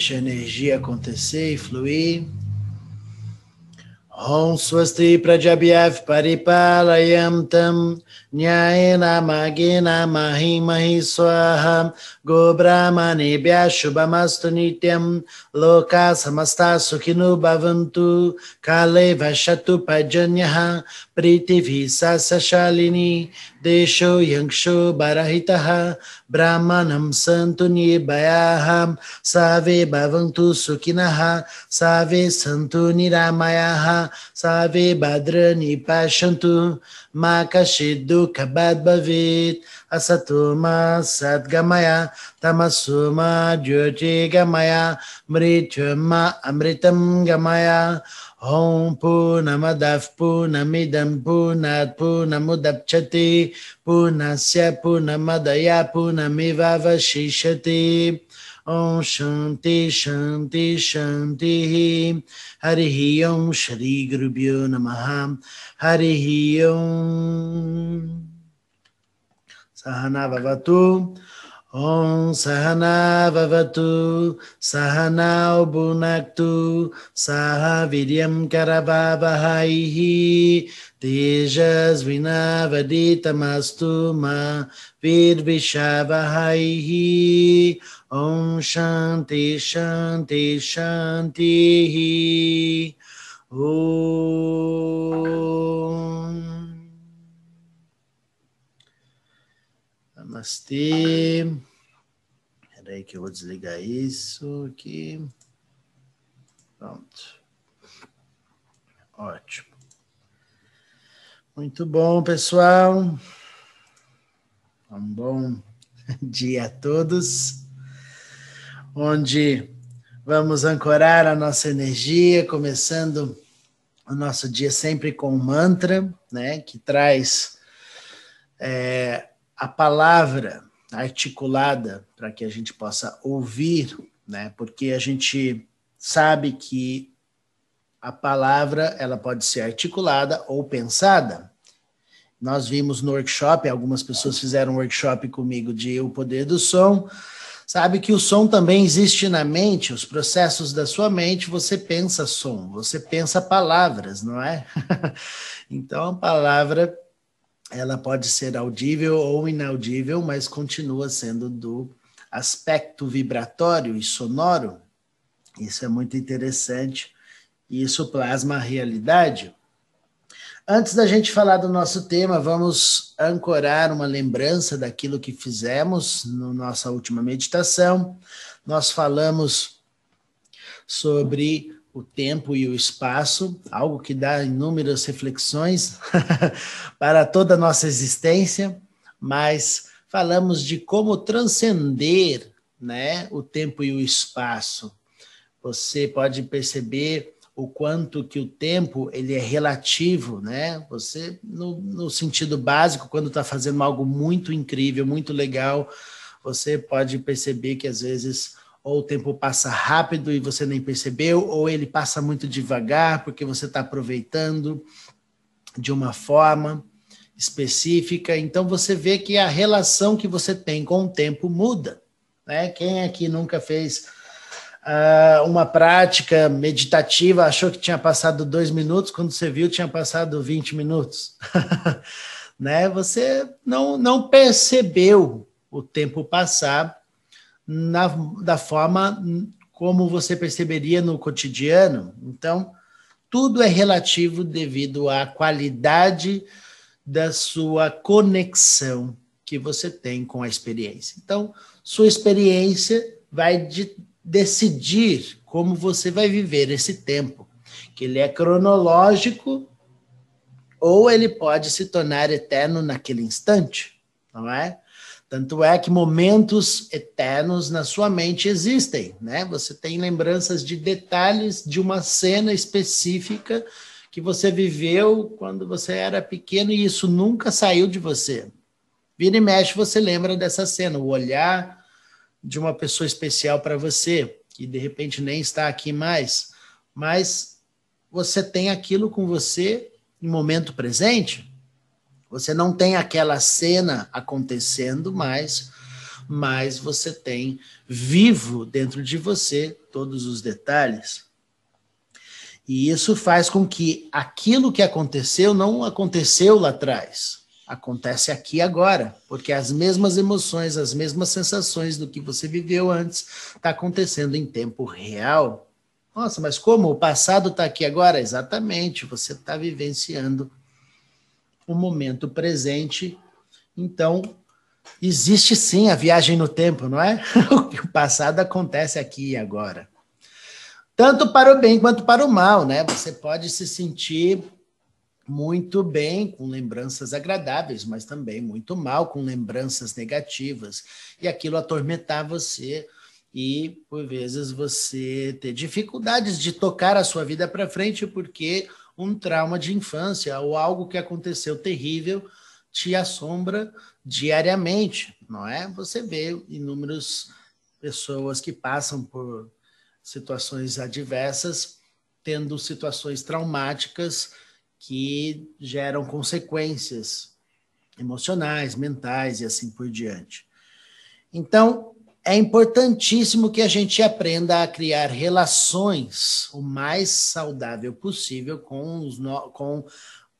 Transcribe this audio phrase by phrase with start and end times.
[0.00, 2.24] Deixa a energia acontecer e fluir.
[4.10, 8.00] Om Swasti Prajabhyav Paripalayam Tam
[8.32, 11.92] Nyayena Magena Mahi Mahi Swaha
[12.24, 15.22] Gobrahmanebhya Shubhamastu Nityam
[15.54, 20.82] Loka Samasta Sukhinu Bhavantu Kale Vashatu Pajanyaha
[21.14, 21.84] Pritivi
[23.62, 25.94] देशो यक्षो बरहितः,
[26.32, 36.78] ब्राह्मणं सन्तु निर्भयाः, सावे भवन्तु सुखिनः, सावे सन्तु निरामयाः, सावे भद्रनि पश्यन्तु
[37.16, 42.08] मा कश्चित् दुःखवद् भवेत्, असतो मा सद्गमय,
[42.42, 44.96] तमसो मा ज्योतिर्गमय
[45.30, 47.98] मृत्युं मा अमृतं गमय।
[48.42, 53.28] ॐ पूर्णमदः पूर्णमिदं पूर्णात् पूर्णमुदप्स्यते
[53.86, 57.80] पूर्णस्य पूर्णमदया पूर्णमिवावशिष्यते
[58.68, 61.74] ॐ शान्ति शान्ति शान्तिः
[62.64, 65.06] हरिः ॐ श्रीगुरुभ्यो नमः
[65.82, 66.26] हरिः
[66.70, 66.78] ॐ
[69.76, 70.80] सहना भवतु।
[71.72, 80.68] Om Sahana Vavatu Sahana Bunaktu Saha Vidyam Karavavahaihi
[81.00, 84.66] Tejas Vinavaditamastu Ma
[85.00, 87.78] Vidvishavahaihi.
[88.10, 91.46] Om Shanti Shanti Shanti
[93.52, 94.40] Om
[100.40, 101.54] Namastê.
[102.74, 105.22] Peraí que eu vou desligar isso aqui.
[106.78, 107.40] Pronto.
[109.18, 109.68] Ótimo.
[111.54, 113.18] Muito bom, pessoal.
[114.90, 115.62] Um bom
[116.22, 117.66] dia a todos.
[118.94, 119.70] Onde
[120.24, 123.38] vamos ancorar a nossa energia, começando
[124.06, 127.58] o nosso dia sempre com um mantra, né, que traz
[128.58, 129.29] é,
[129.60, 133.94] a palavra articulada para que a gente possa ouvir,
[134.26, 134.54] né?
[134.56, 137.12] Porque a gente sabe que
[138.00, 141.52] a palavra ela pode ser articulada ou pensada.
[142.40, 147.06] Nós vimos no workshop, algumas pessoas fizeram um workshop comigo de o poder do som.
[147.66, 152.26] Sabe que o som também existe na mente, os processos da sua mente, você pensa
[152.26, 154.66] som, você pensa palavras, não é?
[155.70, 156.98] então a palavra
[157.70, 161.88] ela pode ser audível ou inaudível, mas continua sendo do
[162.30, 164.78] aspecto vibratório e sonoro.
[165.58, 167.12] Isso é muito interessante
[167.68, 169.54] e isso plasma a realidade.
[170.66, 176.52] Antes da gente falar do nosso tema, vamos ancorar uma lembrança daquilo que fizemos na
[176.52, 178.16] nossa última meditação.
[178.64, 179.80] Nós falamos
[180.86, 185.98] sobre o tempo e o espaço, algo que dá inúmeras reflexões
[186.98, 188.80] para toda a nossa existência,
[189.18, 194.92] mas falamos de como transcender né, o tempo e o espaço.
[195.62, 200.86] Você pode perceber o quanto que o tempo ele é relativo, né?
[200.88, 205.90] Você, no, no sentido básico, quando está fazendo algo muito incrível, muito legal,
[206.42, 211.46] você pode perceber que às vezes ou o tempo passa rápido e você nem percebeu,
[211.46, 214.82] ou ele passa muito devagar porque você está aproveitando
[215.76, 216.84] de uma forma
[217.36, 218.36] específica.
[218.36, 222.02] Então você vê que a relação que você tem com o tempo muda.
[222.46, 222.68] Né?
[222.68, 224.06] Quem aqui nunca fez
[224.84, 230.42] uh, uma prática meditativa, achou que tinha passado dois minutos, quando você viu, tinha passado
[230.42, 231.36] 20 minutos.
[232.58, 232.88] né?
[232.88, 236.99] Você não, não percebeu o tempo passar
[237.72, 238.08] na,
[238.42, 239.22] da forma
[239.70, 242.12] como você perceberia no cotidiano.
[242.20, 242.72] Então,
[243.30, 246.44] tudo é relativo devido à qualidade
[247.06, 251.20] da sua conexão que você tem com a experiência.
[251.22, 257.48] Então, sua experiência vai de, decidir como você vai viver esse tempo,
[257.94, 259.68] que ele é cronológico
[260.80, 264.00] ou ele pode se tornar eterno naquele instante,
[264.34, 264.80] não é?
[265.30, 269.44] Tanto é que momentos eternos na sua mente existem, né?
[269.44, 273.64] Você tem lembranças de detalhes de uma cena específica
[274.10, 278.50] que você viveu quando você era pequeno e isso nunca saiu de você.
[279.16, 281.80] Vira e mexe, você lembra dessa cena, o olhar
[282.42, 286.50] de uma pessoa especial para você, que de repente nem está aqui mais,
[286.92, 287.60] mas
[288.10, 291.49] você tem aquilo com você em momento presente.
[292.30, 295.70] Você não tem aquela cena acontecendo, mas
[296.28, 301.24] mais você tem vivo dentro de você todos os detalhes.
[302.68, 307.40] E isso faz com que aquilo que aconteceu não aconteceu lá atrás.
[307.66, 313.26] Acontece aqui agora, porque as mesmas emoções, as mesmas sensações do que você viveu antes
[313.56, 315.68] está acontecendo em tempo real.
[316.14, 318.20] Nossa, mas como o passado está aqui agora?
[318.20, 320.50] Exatamente, você está vivenciando
[321.70, 323.18] o momento presente.
[323.76, 324.22] Então,
[325.00, 327.22] existe sim a viagem no tempo, não é?
[327.84, 329.88] o passado acontece aqui e agora
[331.00, 332.84] tanto para o bem quanto para o mal, né?
[332.84, 334.44] Você pode se sentir
[335.26, 340.84] muito bem com lembranças agradáveis, mas também muito mal com lembranças negativas,
[341.18, 342.86] e aquilo atormentar você
[343.32, 348.68] e por vezes você ter dificuldades de tocar a sua vida para frente porque
[349.02, 352.28] um trauma de infância ou algo que aconteceu terrível
[352.72, 353.72] te assombra
[354.04, 355.68] diariamente, não é?
[355.68, 357.30] Você vê inúmeras
[357.80, 359.50] pessoas que passam por
[360.02, 361.78] situações adversas,
[362.22, 364.32] tendo situações traumáticas
[364.78, 367.34] que geram consequências
[367.98, 370.46] emocionais, mentais e assim por diante.
[371.32, 371.94] Então,
[372.24, 379.18] é importantíssimo que a gente aprenda a criar relações o mais saudável possível com, os
[379.18, 379.50] no...
[379.50, 379.84] com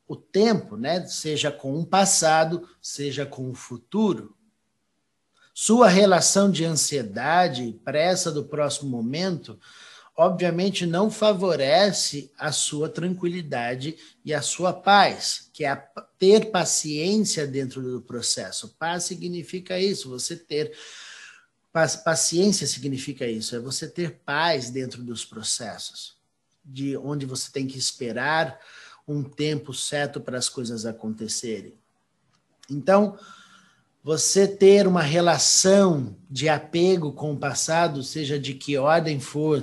[0.06, 1.06] o tempo, né?
[1.06, 4.36] Seja com o passado, seja com o futuro.
[5.54, 9.58] Sua relação de ansiedade, pressa do próximo momento,
[10.16, 15.82] obviamente não favorece a sua tranquilidade e a sua paz, que é
[16.18, 18.74] ter paciência dentro do processo.
[18.78, 20.72] Paz significa isso, você ter
[21.72, 26.16] paciência significa isso, é você ter paz dentro dos processos,
[26.64, 28.58] de onde você tem que esperar
[29.06, 31.74] um tempo certo para as coisas acontecerem.
[32.68, 33.18] Então,
[34.02, 39.60] você ter uma relação de apego com o passado, seja de que ordem for,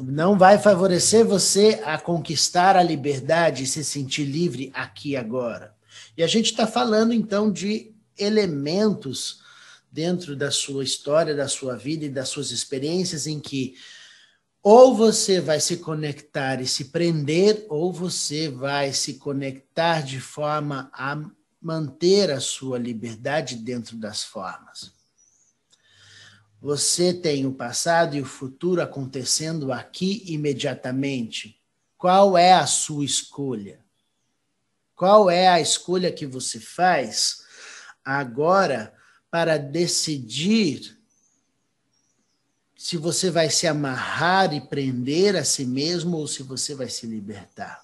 [0.00, 5.74] não vai favorecer você a conquistar a liberdade e se sentir livre aqui agora.
[6.16, 9.42] E a gente está falando então de elementos
[9.90, 13.76] dentro da sua história, da sua vida e das suas experiências em que
[14.62, 20.90] ou você vai se conectar e se prender, ou você vai se conectar de forma
[20.92, 21.18] a
[21.60, 24.92] manter a sua liberdade dentro das formas.
[26.60, 31.60] Você tem o passado e o futuro acontecendo aqui imediatamente.
[31.96, 33.80] Qual é a sua escolha?
[34.94, 37.44] Qual é a escolha que você faz
[38.04, 38.97] agora
[39.30, 40.98] para decidir
[42.76, 47.06] se você vai se amarrar e prender a si mesmo ou se você vai se
[47.06, 47.82] libertar?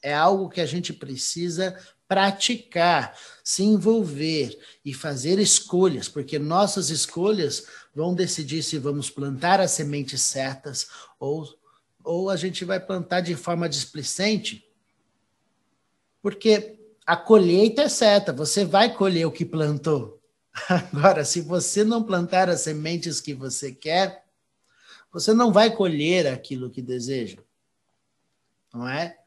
[0.00, 1.78] É algo que a gente precisa
[2.08, 9.70] praticar, se envolver e fazer escolhas, porque nossas escolhas vão decidir se vamos plantar as
[9.70, 10.88] sementes certas
[11.18, 11.46] ou,
[12.02, 14.66] ou a gente vai plantar de forma displicente.
[16.20, 20.21] Porque a colheita é certa, você vai colher o que plantou.
[20.68, 24.24] Agora, se você não plantar as sementes que você quer,
[25.12, 27.38] você não vai colher aquilo que deseja.
[28.72, 29.18] Não é?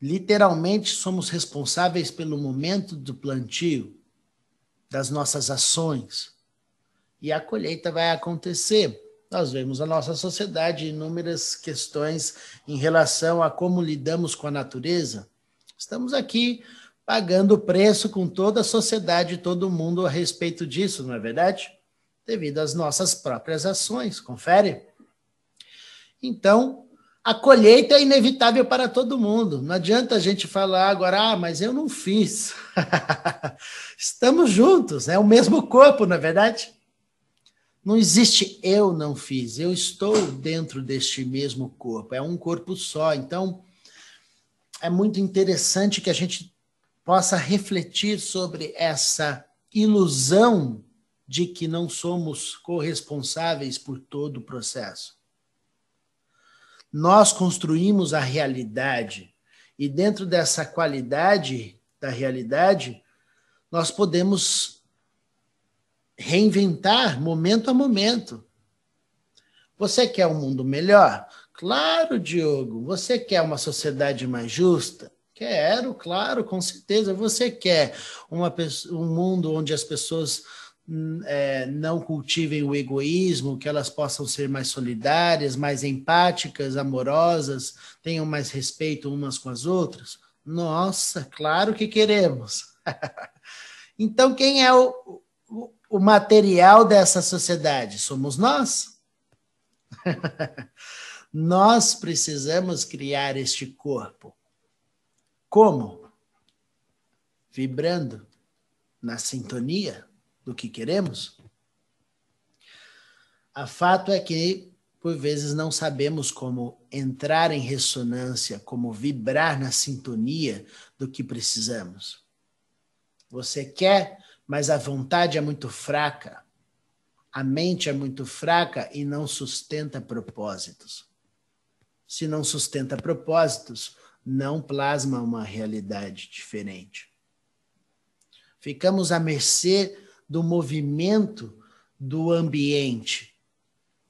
[0.00, 3.98] Literalmente, somos responsáveis pelo momento do plantio,
[4.90, 6.34] das nossas ações.
[7.20, 9.02] E a colheita vai acontecer.
[9.30, 12.36] Nós vemos na nossa sociedade inúmeras questões
[12.68, 15.28] em relação a como lidamos com a natureza.
[15.76, 16.62] Estamos aqui
[17.06, 21.70] pagando o preço com toda a sociedade, todo mundo a respeito disso, não é verdade?
[22.26, 24.82] Devido às nossas próprias ações, confere?
[26.20, 26.84] Então,
[27.22, 29.62] a colheita é inevitável para todo mundo.
[29.62, 32.52] Não adianta a gente falar agora, ah, mas eu não fiz.
[33.96, 36.74] Estamos juntos, é o mesmo corpo, não é verdade?
[37.84, 43.14] Não existe eu não fiz, eu estou dentro deste mesmo corpo, é um corpo só.
[43.14, 43.62] Então,
[44.82, 46.55] é muito interessante que a gente
[47.06, 50.84] possa refletir sobre essa ilusão
[51.24, 55.16] de que não somos corresponsáveis por todo o processo.
[56.92, 59.32] Nós construímos a realidade
[59.78, 63.00] e dentro dessa qualidade da realidade,
[63.70, 64.82] nós podemos
[66.18, 68.44] reinventar momento a momento.
[69.78, 71.28] Você quer um mundo melhor?
[71.52, 72.82] Claro, Diogo.
[72.84, 75.12] Você quer uma sociedade mais justa?
[75.36, 77.12] Quero, claro, com certeza.
[77.12, 77.94] Você quer
[78.30, 78.52] uma,
[78.90, 80.42] um mundo onde as pessoas
[81.26, 88.24] é, não cultivem o egoísmo, que elas possam ser mais solidárias, mais empáticas, amorosas, tenham
[88.24, 90.18] mais respeito umas com as outras?
[90.42, 92.74] Nossa, claro que queremos.
[93.98, 95.20] então, quem é o,
[95.90, 97.98] o material dessa sociedade?
[97.98, 98.96] Somos nós.
[101.30, 104.34] nós precisamos criar este corpo.
[105.48, 106.10] Como?
[107.50, 108.26] Vibrando
[109.00, 110.06] na sintonia
[110.44, 111.40] do que queremos.
[113.54, 119.70] A fato é que, por vezes, não sabemos como entrar em ressonância, como vibrar na
[119.70, 120.66] sintonia
[120.98, 122.24] do que precisamos.
[123.30, 126.44] Você quer, mas a vontade é muito fraca.
[127.32, 131.06] A mente é muito fraca e não sustenta propósitos.
[132.06, 137.08] Se não sustenta propósitos, não plasma uma realidade diferente.
[138.58, 139.96] Ficamos à mercê
[140.28, 141.56] do movimento
[141.98, 143.36] do ambiente.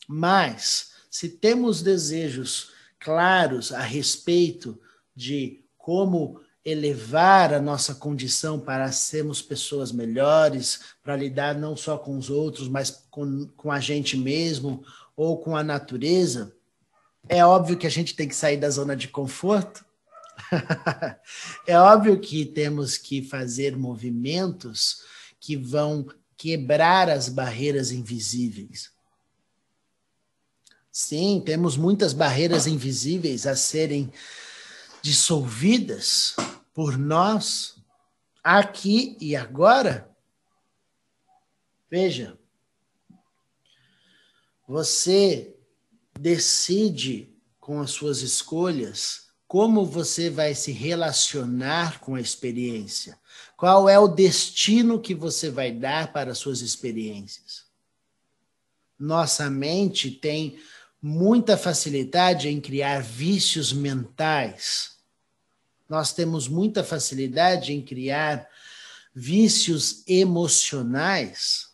[0.09, 4.81] Mas, se temos desejos claros a respeito
[5.15, 12.19] de como elevar a nossa condição para sermos pessoas melhores, para lidar não só com
[12.19, 14.85] os outros, mas com, com a gente mesmo
[15.17, 16.53] ou com a natureza,
[17.29, 19.86] é óbvio que a gente tem que sair da zona de conforto.
[21.67, 25.03] é óbvio que temos que fazer movimentos
[25.41, 28.91] que vão quebrar as barreiras invisíveis.
[30.91, 34.13] Sim, temos muitas barreiras invisíveis a serem
[35.03, 36.35] dissolvidas
[36.73, 37.77] por nós,
[38.43, 40.11] aqui e agora?
[41.91, 42.39] Veja,
[44.67, 45.57] você
[46.19, 53.19] decide com as suas escolhas como você vai se relacionar com a experiência.
[53.57, 57.65] Qual é o destino que você vai dar para as suas experiências?
[58.99, 60.59] Nossa mente tem
[61.01, 64.97] muita facilidade em criar vícios mentais
[65.89, 68.49] nós temos muita facilidade em criar
[69.15, 71.66] vícios emocionais.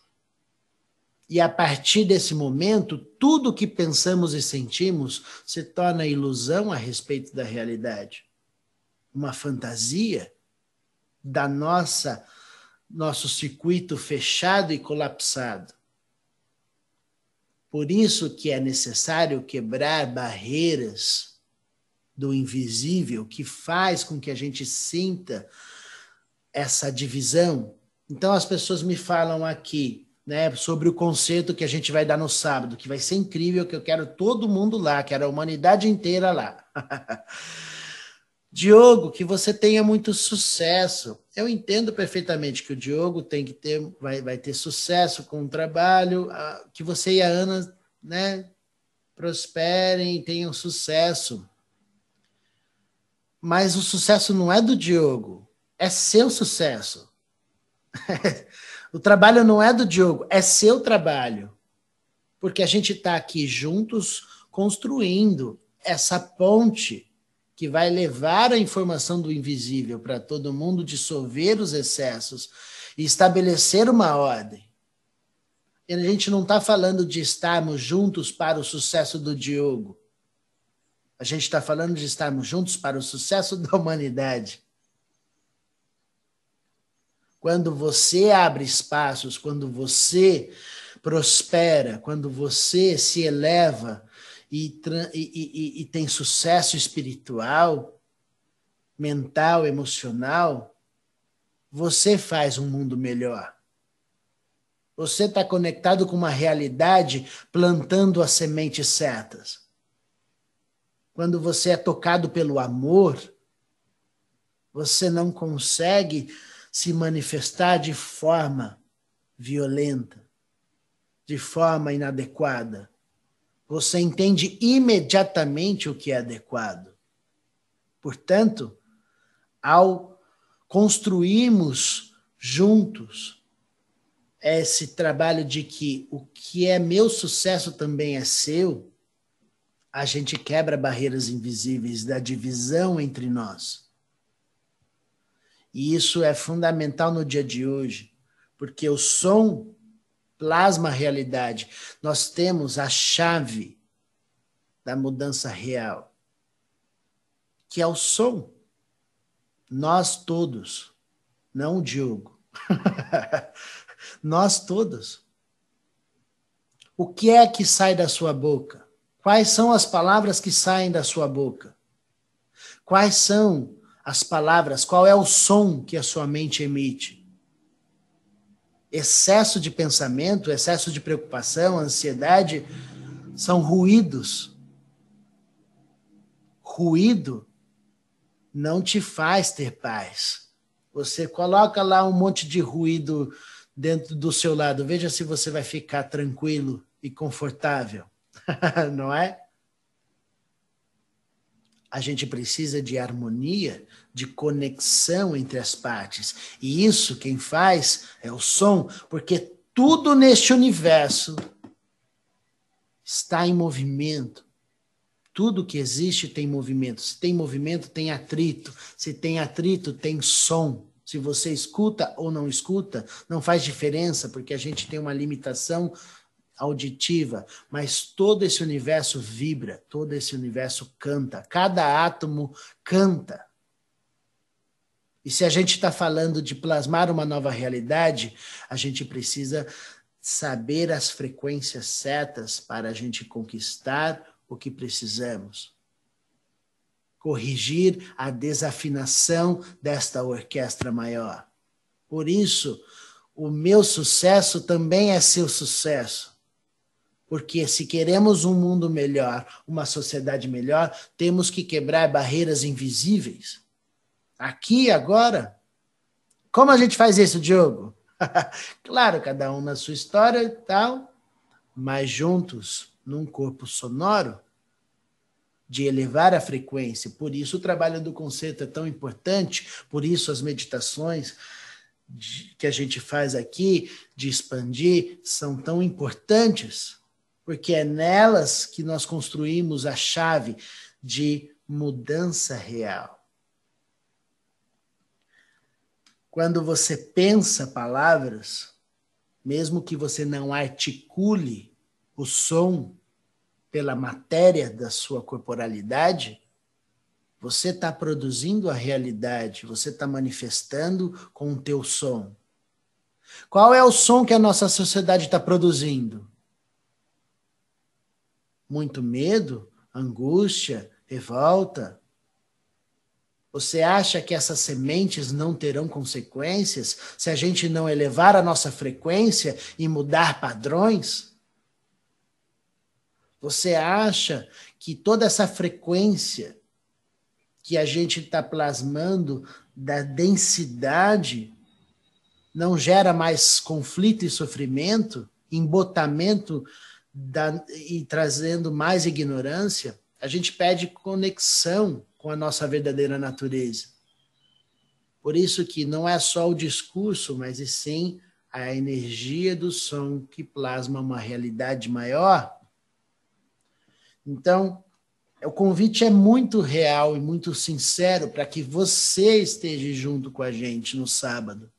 [1.33, 7.35] E a partir desse momento, tudo que pensamos e sentimos se torna ilusão a respeito
[7.35, 8.27] da realidade.
[9.15, 10.31] Uma fantasia
[11.25, 12.23] da nossa
[12.91, 15.73] nosso circuito fechado e colapsado.
[17.71, 21.41] Por isso que é necessário quebrar barreiras
[22.15, 25.49] do invisível que faz com que a gente sinta
[26.53, 27.75] essa divisão.
[28.11, 32.17] Então as pessoas me falam aqui, né, sobre o concerto que a gente vai dar
[32.17, 35.89] no sábado, que vai ser incrível, que eu quero todo mundo lá, quero a humanidade
[35.89, 36.65] inteira lá.
[38.53, 41.19] Diogo, que você tenha muito sucesso.
[41.35, 45.49] Eu entendo perfeitamente que o Diogo tem que ter, vai, vai ter sucesso com o
[45.49, 46.29] trabalho,
[46.73, 48.51] que você e a Ana, né,
[49.17, 51.49] prosperem, tenham sucesso.
[53.41, 55.49] Mas o sucesso não é do Diogo,
[55.79, 57.11] é seu sucesso.
[58.93, 61.51] o trabalho não é do Diogo, é seu trabalho.
[62.39, 67.11] Porque a gente está aqui juntos construindo essa ponte
[67.57, 72.51] que vai levar a informação do invisível para todo mundo, dissolver os excessos
[72.99, 74.69] e estabelecer uma ordem.
[75.89, 79.99] E a gente não está falando de estarmos juntos para o sucesso do Diogo.
[81.19, 84.63] A gente está falando de estarmos juntos para o sucesso da humanidade.
[87.43, 90.51] Quando você abre espaços, quando você
[91.03, 94.03] prospera, quando você se eleva
[94.51, 94.81] e,
[95.13, 98.01] e, e, e tem sucesso espiritual,
[98.99, 100.75] mental, emocional,
[101.71, 103.55] você faz um mundo melhor.
[104.97, 109.63] Você está conectado com uma realidade, plantando as sementes certas
[111.15, 113.21] quando você é tocado pelo amor,
[114.73, 116.35] você não consegue
[116.73, 118.83] se manifestar de forma
[119.39, 120.27] violenta,
[121.27, 122.91] de forma inadequada.
[123.69, 126.95] Você entende imediatamente o que é adequado.
[128.01, 128.77] Portanto,
[129.63, 130.19] ao
[130.67, 133.45] construirmos juntos
[134.41, 138.91] esse trabalho de que o que é meu sucesso também é seu,
[139.93, 143.92] a gente quebra barreiras invisíveis da divisão entre nós.
[145.73, 148.13] E isso é fundamental no dia de hoje,
[148.59, 149.75] porque o som
[150.43, 151.71] plasma a realidade.
[152.03, 153.81] Nós temos a chave
[154.85, 156.13] da mudança real,
[157.69, 158.51] que é o som.
[159.71, 160.93] Nós todos,
[161.55, 162.39] não o Diogo.
[164.21, 165.25] Nós todos.
[166.97, 168.87] O que é que sai da sua boca?
[169.23, 171.77] Quais são as palavras que saem da sua boca?
[172.85, 174.85] Quais são as palavras?
[174.85, 177.25] Qual é o som que a sua mente emite?
[178.91, 182.67] Excesso de pensamento, excesso de preocupação, ansiedade
[183.37, 184.57] são ruídos.
[186.63, 187.47] Ruído
[188.53, 190.49] não te faz ter paz.
[190.93, 193.33] Você coloca lá um monte de ruído
[193.75, 198.05] dentro do seu lado, veja se você vai ficar tranquilo e confortável,
[198.93, 199.42] não é?
[201.93, 206.57] A gente precisa de harmonia, de conexão entre as partes.
[206.61, 211.37] E isso quem faz é o som, porque tudo neste universo
[213.05, 214.43] está em movimento.
[215.35, 217.03] Tudo que existe tem movimento.
[217.03, 218.75] Se tem movimento, tem atrito.
[218.97, 220.87] Se tem atrito, tem som.
[221.05, 225.93] Se você escuta ou não escuta, não faz diferença, porque a gente tem uma limitação
[226.57, 232.55] auditiva, mas todo esse universo vibra, todo esse universo canta, cada átomo
[232.85, 233.45] canta.
[235.25, 238.37] E se a gente está falando de plasmar uma nova realidade,
[238.69, 239.67] a gente precisa
[240.21, 245.75] saber as frequências certas para a gente conquistar o que precisamos.
[247.19, 251.47] Corrigir a desafinação desta orquestra maior.
[252.09, 252.81] Por isso,
[253.35, 256.32] o meu sucesso também é seu sucesso.
[257.33, 263.63] Porque se queremos um mundo melhor, uma sociedade melhor, temos que quebrar barreiras invisíveis.
[264.39, 265.59] Aqui, agora.
[266.53, 267.97] Como a gente faz isso, Diogo?
[268.85, 271.11] claro, cada um na sua história e tal,
[271.75, 274.39] mas juntos, num corpo sonoro,
[275.67, 277.09] de elevar a frequência.
[277.09, 281.35] Por isso, o trabalho do conceito é tão importante, por isso, as meditações
[282.59, 287.01] que a gente faz aqui, de expandir, são tão importantes
[287.45, 290.57] porque é nelas que nós construímos a chave
[291.03, 293.27] de mudança real.
[296.31, 298.73] Quando você pensa palavras,
[299.45, 301.77] mesmo que você não articule
[302.17, 302.97] o som
[303.71, 306.41] pela matéria da sua corporalidade,
[307.41, 312.35] você está produzindo a realidade, você está manifestando com o teu som.
[313.51, 316.32] Qual é o som que a nossa sociedade está produzindo?
[318.73, 322.01] Muito medo, angústia, revolta?
[323.53, 328.73] Você acha que essas sementes não terão consequências se a gente não elevar a nossa
[328.73, 331.37] frequência e mudar padrões?
[333.43, 336.57] Você acha que toda essa frequência
[337.63, 341.53] que a gente está plasmando da densidade
[342.55, 346.65] não gera mais conflito e sofrimento, embotamento
[347.13, 353.89] da, e trazendo mais ignorância, a gente pede conexão com a nossa verdadeira natureza.
[355.21, 358.21] Por isso que não é só o discurso, mas e sim
[358.53, 362.55] a energia do som que plasma uma realidade maior.
[364.27, 364.85] Então,
[365.43, 370.53] o convite é muito real e muito sincero para que você esteja junto com a
[370.53, 371.71] gente no sábado.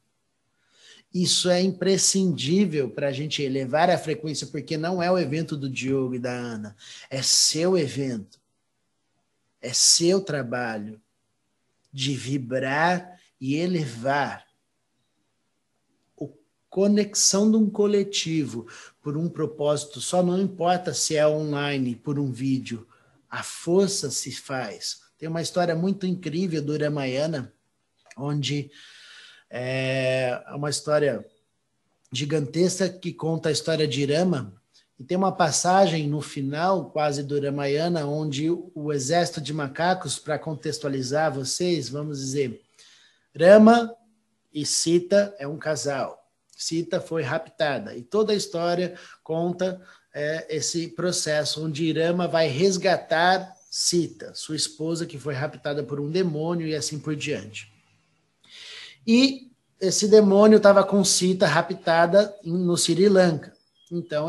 [1.14, 5.70] Isso é imprescindível para a gente elevar a frequência, porque não é o evento do
[5.70, 6.76] Diogo e da Ana,
[7.08, 8.42] é seu evento,
[9.62, 11.00] é seu trabalho
[11.92, 14.48] de vibrar e elevar
[16.20, 16.26] a
[16.68, 18.68] conexão de um coletivo
[19.00, 22.88] por um propósito só, não importa se é online, por um vídeo,
[23.30, 25.02] a força se faz.
[25.20, 27.54] Tem uma história muito incrível do Ramayana,
[28.18, 28.72] onde
[29.56, 31.24] é uma história
[32.12, 34.52] gigantesca que conta a história de Irama.
[35.00, 40.40] E tem uma passagem no final, quase do Ramayana, onde o exército de macacos, para
[40.40, 42.62] contextualizar vocês, vamos dizer,
[43.40, 43.94] Rama
[44.52, 46.28] e Sita é um casal.
[46.56, 47.96] Sita foi raptada.
[47.96, 49.80] E toda a história conta
[50.12, 56.10] é, esse processo onde Irama vai resgatar Sita, sua esposa que foi raptada por um
[56.10, 57.73] demônio e assim por diante.
[59.06, 63.54] E esse demônio estava com Sita raptada no Sri Lanka.
[63.92, 64.28] Então,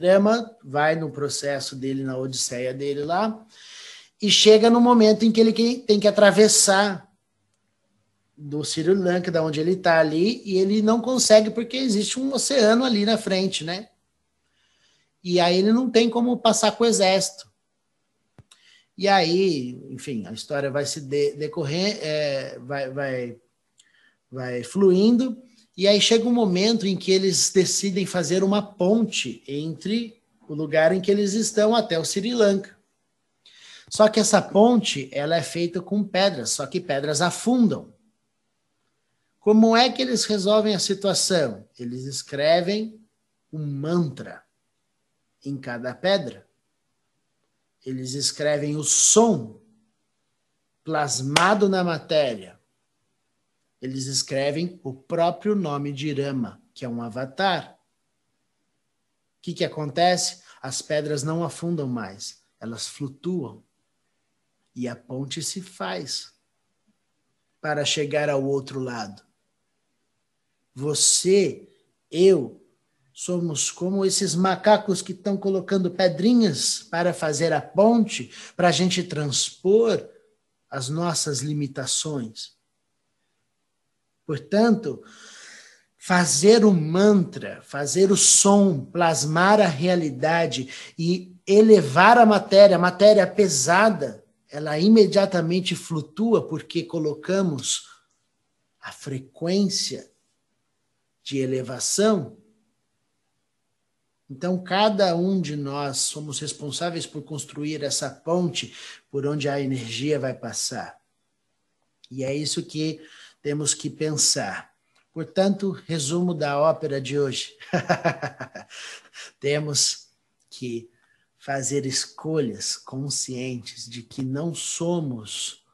[0.00, 3.46] Rama vai no processo dele, na odisseia dele lá,
[4.20, 7.08] e chega no momento em que ele tem que atravessar
[8.36, 12.32] do Sri Lanka, da onde ele está ali, e ele não consegue porque existe um
[12.32, 13.88] oceano ali na frente, né?
[15.22, 17.50] E aí ele não tem como passar com o exército.
[18.96, 23.40] E aí, enfim, a história vai se de, decorrer, é, vai, vai
[24.30, 25.42] vai fluindo,
[25.76, 30.92] e aí chega um momento em que eles decidem fazer uma ponte entre o lugar
[30.92, 32.78] em que eles estão até o Sri Lanka.
[33.88, 37.92] Só que essa ponte ela é feita com pedras, só que pedras afundam.
[39.40, 41.66] Como é que eles resolvem a situação?
[41.78, 43.00] Eles escrevem
[43.52, 44.44] um mantra
[45.44, 46.46] em cada pedra.
[47.84, 49.58] Eles escrevem o som
[50.84, 52.59] plasmado na matéria.
[53.80, 57.78] Eles escrevem o próprio nome de Rama, que é um avatar.
[59.38, 60.42] O que, que acontece?
[60.60, 63.64] As pedras não afundam mais, elas flutuam.
[64.74, 66.34] E a ponte se faz
[67.60, 69.22] para chegar ao outro lado.
[70.74, 71.68] Você,
[72.10, 72.62] eu,
[73.12, 79.02] somos como esses macacos que estão colocando pedrinhas para fazer a ponte, para a gente
[79.02, 80.08] transpor
[80.70, 82.59] as nossas limitações.
[84.30, 85.02] Portanto,
[85.98, 93.26] fazer o mantra, fazer o som, plasmar a realidade e elevar a matéria, a matéria
[93.26, 97.88] pesada, ela imediatamente flutua porque colocamos
[98.80, 100.08] a frequência
[101.20, 102.36] de elevação.
[104.30, 108.76] Então, cada um de nós somos responsáveis por construir essa ponte
[109.10, 111.00] por onde a energia vai passar.
[112.08, 113.00] E é isso que
[113.42, 114.74] temos que pensar.
[115.12, 117.56] Portanto, resumo da ópera de hoje.
[119.40, 120.08] temos
[120.48, 120.90] que
[121.38, 125.64] fazer escolhas conscientes de que não somos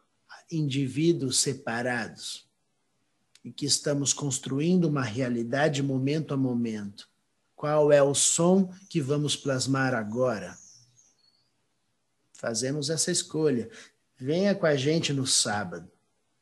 [0.51, 2.47] indivíduos separados
[3.45, 7.09] e que estamos construindo uma realidade momento a momento.
[7.55, 10.57] Qual é o som que vamos plasmar agora?
[12.33, 13.71] Fazemos essa escolha.
[14.17, 15.91] Venha com a gente no sábado.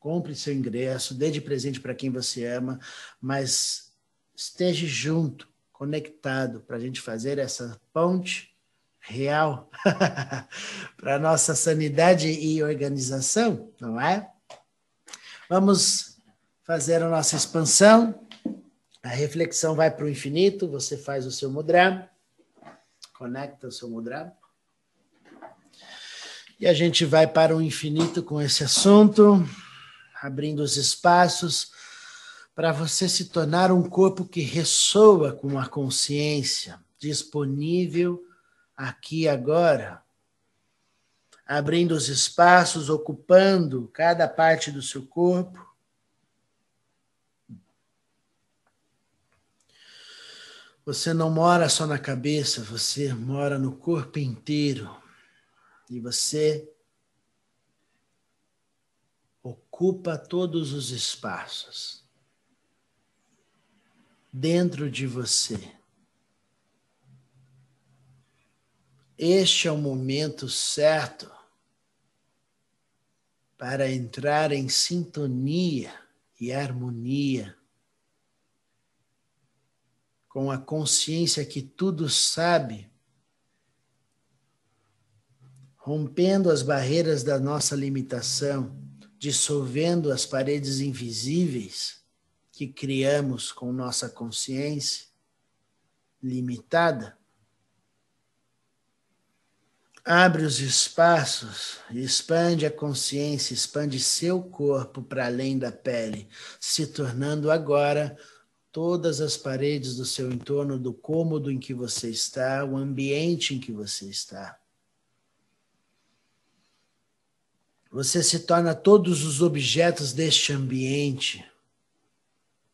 [0.05, 2.79] Compre seu ingresso, dê de presente para quem você ama,
[3.19, 3.91] mas
[4.37, 8.55] esteja junto, conectado, para a gente fazer essa ponte
[9.01, 9.71] real
[10.99, 14.31] para nossa sanidade e organização, não é?
[15.49, 16.19] Vamos
[16.65, 18.27] fazer a nossa expansão.
[19.03, 22.11] A reflexão vai para o infinito, você faz o seu mudra,
[23.15, 24.37] conecta o seu mudra.
[26.61, 29.43] E a gente vai para o infinito com esse assunto,
[30.25, 31.71] abrindo os espaços
[32.55, 38.25] para você se tornar um corpo que ressoa com a consciência, disponível
[38.75, 40.03] aqui agora,
[41.47, 45.63] abrindo os espaços, ocupando cada parte do seu corpo
[50.87, 54.95] Você não mora só na cabeça, você mora no corpo inteiro.
[55.89, 56.71] E você
[59.45, 62.03] ocupa todos os espaços
[64.33, 65.71] dentro de você.
[69.19, 71.31] Este é o momento certo
[73.59, 75.95] para entrar em sintonia
[76.41, 77.57] e harmonia
[80.27, 82.91] com a consciência que tudo sabe,
[85.77, 88.77] rompendo as barreiras da nossa limitação,
[89.19, 92.03] dissolvendo as paredes invisíveis
[92.53, 95.07] que criamos com nossa consciência
[96.23, 97.17] limitada.
[100.05, 106.29] Abre os espaços, expande a consciência, expande seu corpo para além da pele,
[106.61, 108.17] se tornando agora
[108.71, 113.61] todas as paredes do seu entorno, do cômodo em que você está, o ambiente em
[113.61, 114.59] que você está.
[117.95, 121.49] Você se torna todos os objetos deste ambiente.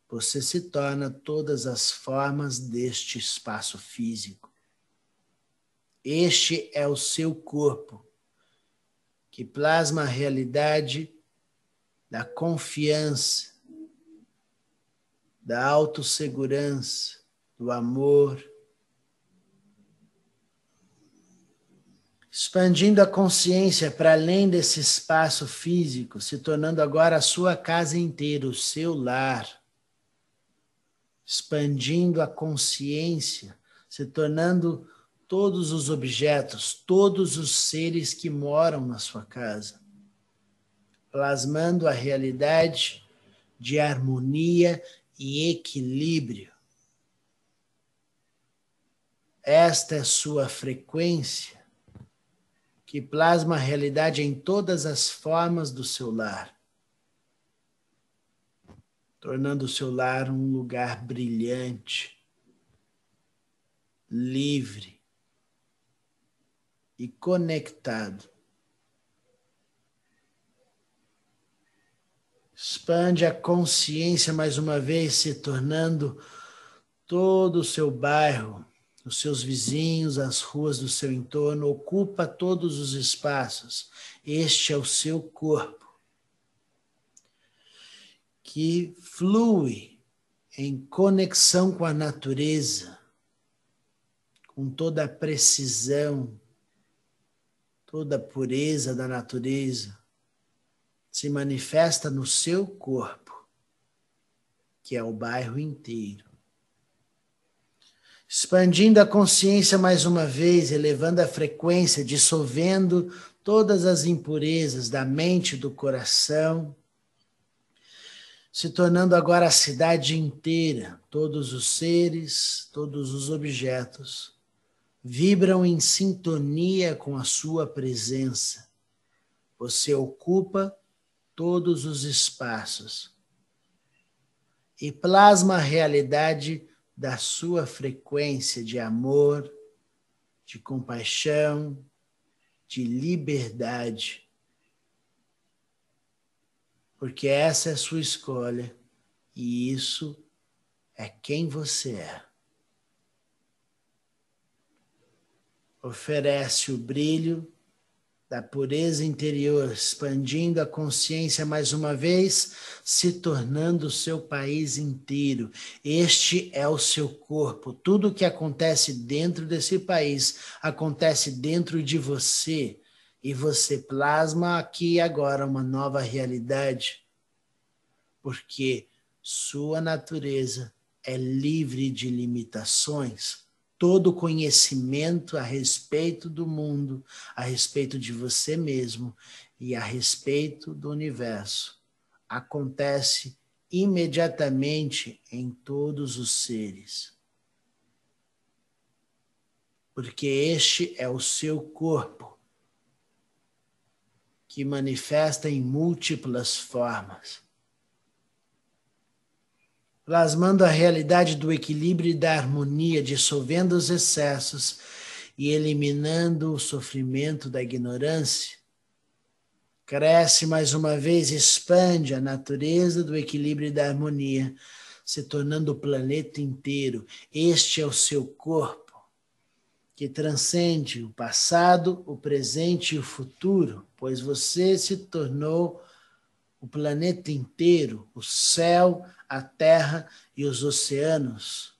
[0.08, 4.50] Você se torna todas as formas deste espaço físico.
[6.02, 8.02] Este é o seu corpo,
[9.30, 11.14] que plasma a realidade
[12.10, 13.52] da confiança,
[15.42, 17.18] da autossegurança,
[17.58, 18.42] do amor.
[22.42, 28.46] Expandindo a consciência para além desse espaço físico, se tornando agora a sua casa inteira,
[28.46, 29.46] o seu lar.
[31.22, 33.58] Expandindo a consciência,
[33.90, 34.88] se tornando
[35.28, 39.78] todos os objetos, todos os seres que moram na sua casa,
[41.12, 43.06] plasmando a realidade
[43.58, 44.82] de harmonia
[45.18, 46.50] e equilíbrio.
[49.42, 51.59] Esta é sua frequência
[52.90, 56.52] que plasma a realidade em todas as formas do seu lar,
[59.20, 62.20] tornando o seu lar um lugar brilhante,
[64.10, 65.00] livre
[66.98, 68.28] e conectado.
[72.52, 76.20] Expande a consciência mais uma vez, se tornando
[77.06, 78.66] todo o seu bairro,
[79.10, 83.90] os seus vizinhos, as ruas do seu entorno, ocupa todos os espaços.
[84.24, 85.90] Este é o seu corpo
[88.40, 90.00] que flui
[90.56, 92.96] em conexão com a natureza,
[94.46, 96.40] com toda a precisão,
[97.84, 99.98] toda a pureza da natureza
[101.10, 103.48] se manifesta no seu corpo,
[104.84, 106.29] que é o bairro inteiro.
[108.32, 113.12] Expandindo a consciência mais uma vez, elevando a frequência, dissolvendo
[113.42, 116.72] todas as impurezas da mente e do coração,
[118.52, 124.32] se tornando agora a cidade inteira, todos os seres, todos os objetos
[125.02, 128.68] vibram em sintonia com a sua presença.
[129.58, 130.72] Você ocupa
[131.34, 133.12] todos os espaços
[134.80, 136.69] e plasma a realidade
[137.00, 139.50] da sua frequência de amor,
[140.44, 141.82] de compaixão,
[142.68, 144.28] de liberdade.
[146.98, 148.76] Porque essa é a sua escolha
[149.34, 150.22] e isso
[150.94, 152.22] é quem você é.
[155.82, 157.50] Oferece o brilho
[158.30, 165.50] da pureza interior, expandindo a consciência mais uma vez, se tornando o seu país inteiro.
[165.84, 167.72] Este é o seu corpo.
[167.72, 172.78] Tudo o que acontece dentro desse país acontece dentro de você.
[173.20, 177.02] E você plasma aqui e agora uma nova realidade.
[178.22, 178.86] Porque
[179.20, 183.49] sua natureza é livre de limitações
[183.80, 187.02] todo conhecimento a respeito do mundo,
[187.34, 189.16] a respeito de você mesmo
[189.58, 191.80] e a respeito do universo
[192.28, 193.38] acontece
[193.72, 197.18] imediatamente em todos os seres.
[199.94, 202.38] Porque este é o seu corpo
[204.46, 207.42] que manifesta em múltiplas formas
[210.10, 214.80] plasmando a realidade do equilíbrio e da harmonia, dissolvendo os excessos
[215.38, 218.58] e eliminando o sofrimento da ignorância.
[219.86, 224.52] Cresce mais uma vez, expande a natureza do equilíbrio e da harmonia,
[225.04, 227.06] se tornando o planeta inteiro.
[227.32, 229.00] Este é o seu corpo,
[229.94, 235.80] que transcende o passado, o presente e o futuro, pois você se tornou
[236.60, 241.74] o planeta inteiro, o céu, a terra e os oceanos.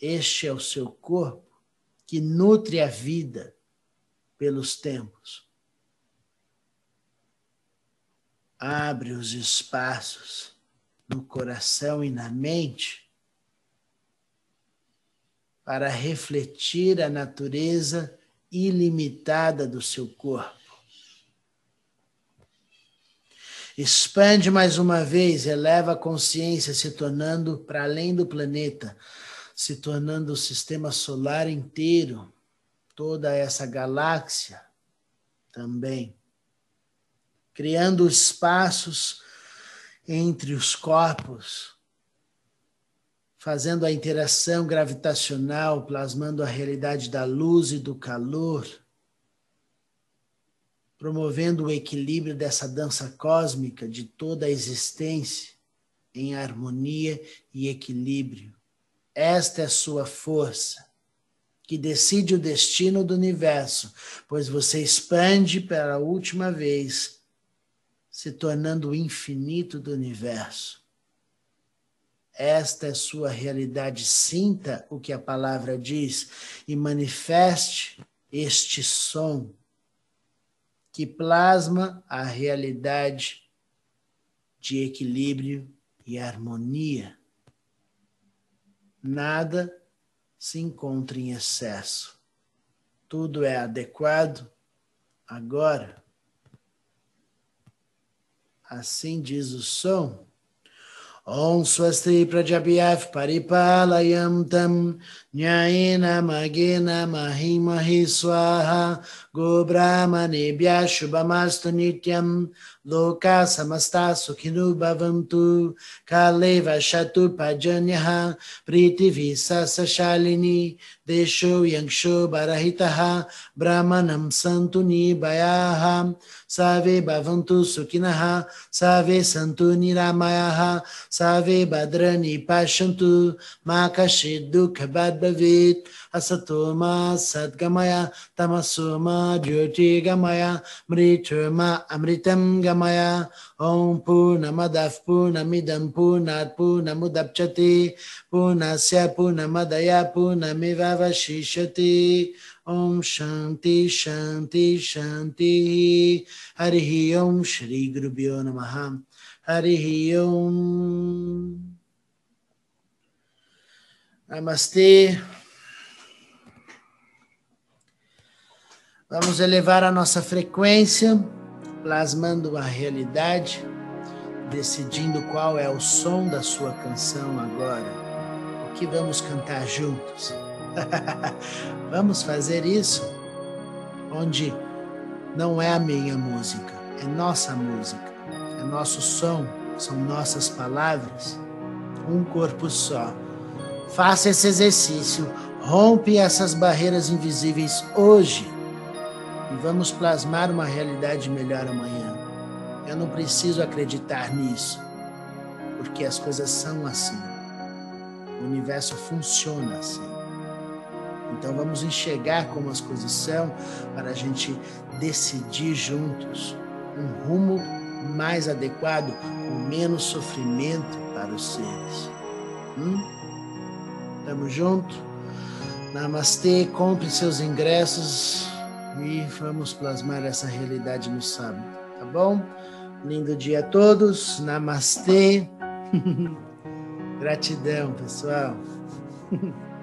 [0.00, 1.44] Este é o seu corpo
[2.06, 3.54] que nutre a vida
[4.38, 5.46] pelos tempos.
[8.58, 10.56] Abre os espaços
[11.08, 13.10] no coração e na mente
[15.64, 18.18] para refletir a natureza
[18.50, 20.63] ilimitada do seu corpo.
[23.76, 28.96] Expande mais uma vez, eleva a consciência, se tornando para além do planeta,
[29.54, 32.32] se tornando o sistema solar inteiro,
[32.94, 34.60] toda essa galáxia
[35.50, 36.16] também.
[37.52, 39.22] Criando espaços
[40.06, 41.74] entre os corpos,
[43.38, 48.83] fazendo a interação gravitacional, plasmando a realidade da luz e do calor
[51.04, 55.52] promovendo o equilíbrio dessa dança cósmica de toda a existência
[56.14, 58.54] em harmonia e equilíbrio.
[59.14, 60.82] Esta é sua força,
[61.64, 63.92] que decide o destino do universo,
[64.26, 67.20] pois você expande pela última vez,
[68.10, 70.82] se tornando o infinito do universo.
[72.32, 74.06] Esta é sua realidade.
[74.06, 76.30] Sinta o que a palavra diz
[76.66, 78.00] e manifeste
[78.32, 79.52] este som
[80.94, 83.42] que plasma a realidade
[84.60, 85.68] de equilíbrio
[86.06, 87.18] e harmonia.
[89.02, 89.76] Nada
[90.38, 92.16] se encontra em excesso.
[93.08, 94.48] Tudo é adequado
[95.26, 96.00] agora.
[98.62, 100.24] Assim diz o som.
[101.26, 104.98] Om Swasti Prajabhyaf Paripalayam Tam
[105.32, 109.02] Nyayena Magena Mahimahi Swaha
[109.36, 112.28] गोब्राह्मणेभ्यः शुभमास्तु नित्यं
[112.90, 115.44] लोका समस्ता सुखिनो भवन्तु
[116.08, 118.06] काले वसतु पर्जन्यः
[118.66, 120.58] पृथिवी सस्यशालिनी
[121.08, 123.00] देशो यक्षो बरहितः
[123.58, 125.84] ब्राह्मणं सन्तु निभयाः
[126.56, 128.22] सर्वे भवन्तु सुखिनः
[128.80, 130.60] सर्वे सन्तु निरामयाः
[131.18, 133.12] सर्वे भद्रनि पश्यन्तु
[133.66, 146.56] मा कश्चित् दुःखभाग् भवेत् asatoma sadgamaya, tamasoma jyotigamaya, mrituma amritam gamaya, om punamadav punamidam punat
[146.56, 147.98] punamudapchati,
[148.30, 150.06] punasya punamadaya
[152.66, 156.26] Om Shanti Shanti Shanti.
[156.56, 159.04] Hari Om ओम Guru गुरुभ्यो Maham
[159.46, 161.76] Hari Om.
[164.30, 165.43] Namaste.
[169.14, 171.24] Vamos elevar a nossa frequência,
[171.84, 173.64] plasmando a realidade,
[174.50, 177.86] decidindo qual é o som da sua canção agora.
[178.68, 180.34] O que vamos cantar juntos?
[181.92, 183.08] vamos fazer isso
[184.10, 184.52] onde
[185.36, 188.12] não é a minha música, é nossa música,
[188.58, 189.46] é nosso som,
[189.78, 191.38] são nossas palavras,
[192.08, 193.14] um corpo só.
[193.90, 198.52] Faça esse exercício, rompe essas barreiras invisíveis hoje
[199.54, 202.12] e vamos plasmar uma realidade melhor amanhã.
[202.88, 204.80] Eu não preciso acreditar nisso,
[205.78, 207.16] porque as coisas são assim.
[208.40, 210.02] O universo funciona assim.
[211.32, 213.52] Então vamos enxergar como as coisas são
[213.94, 214.58] para a gente
[214.98, 216.56] decidir juntos
[216.98, 217.60] um rumo
[218.16, 222.10] mais adequado, com menos sofrimento para os seres.
[222.76, 223.00] Hum?
[224.26, 224.94] Tamo junto?
[225.92, 228.53] Namastê, compre seus ingressos
[229.00, 231.64] e vamos plasmar essa realidade no sábado,
[231.98, 232.40] tá bom?
[233.04, 235.48] Lindo dia a todos, namastê.
[237.20, 238.56] Gratidão, pessoal.